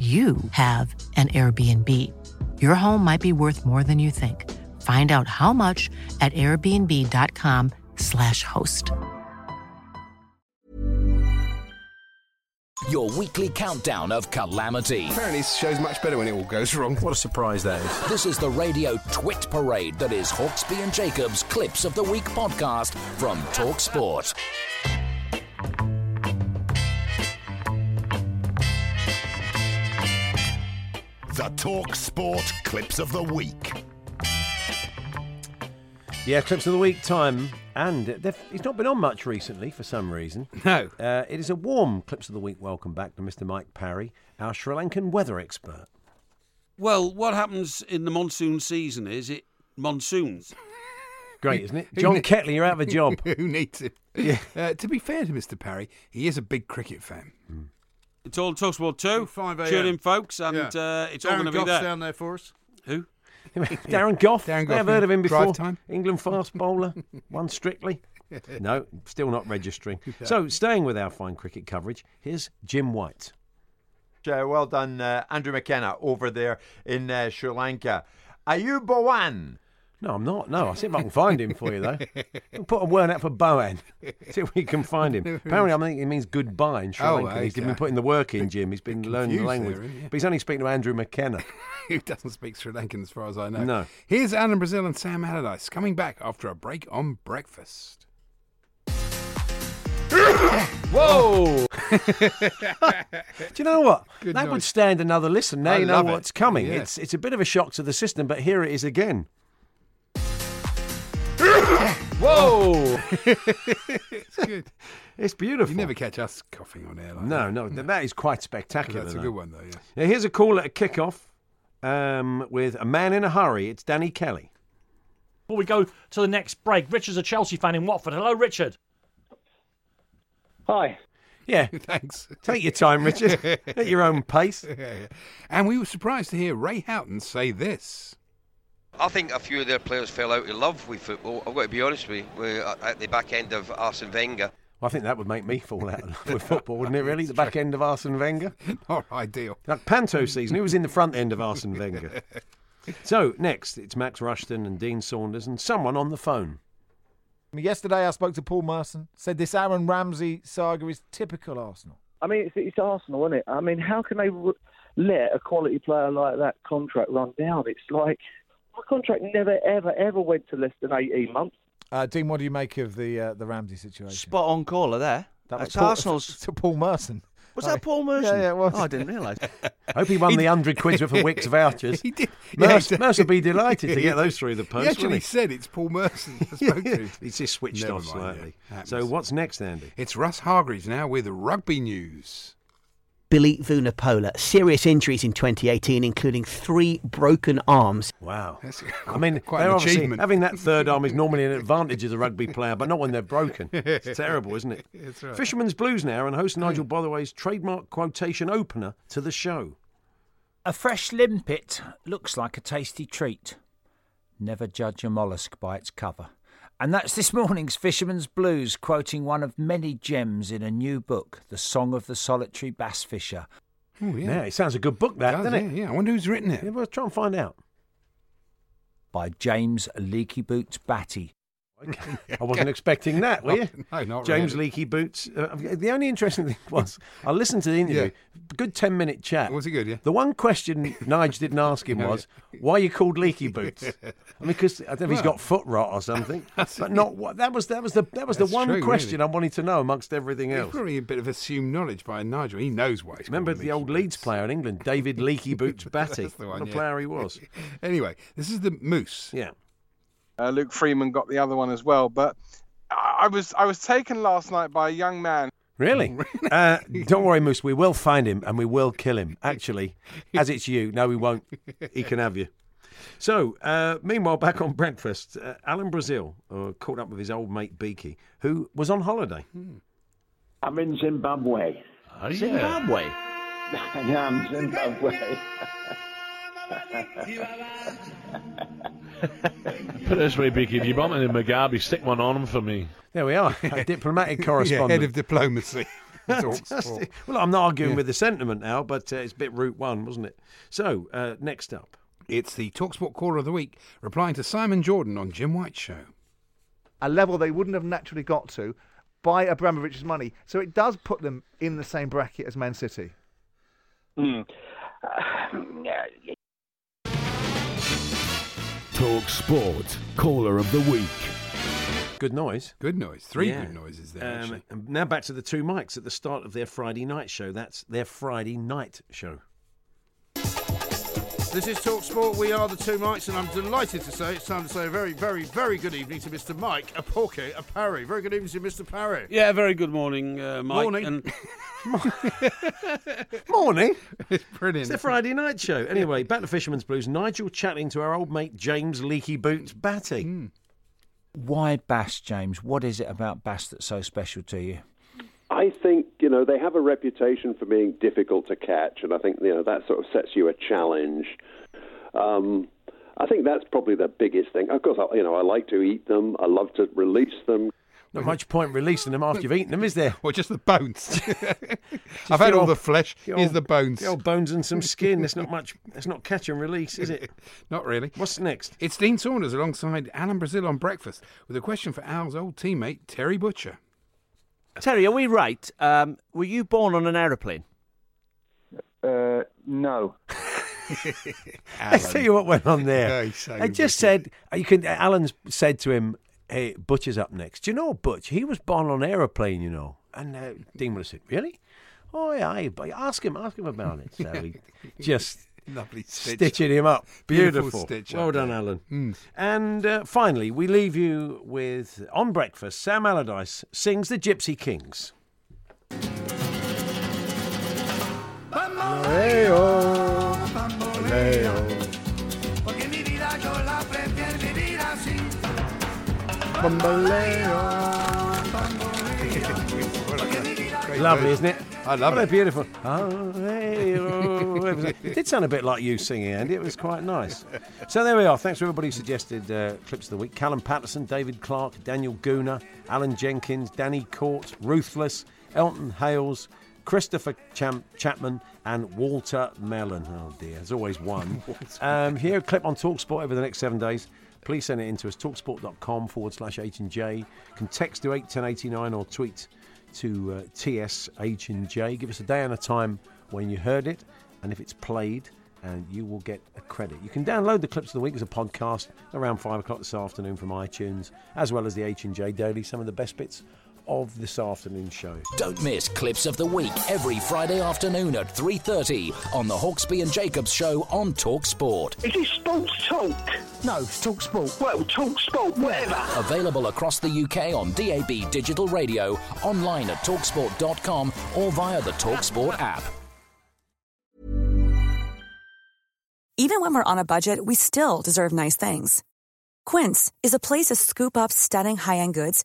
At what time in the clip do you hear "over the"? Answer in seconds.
453.24-453.40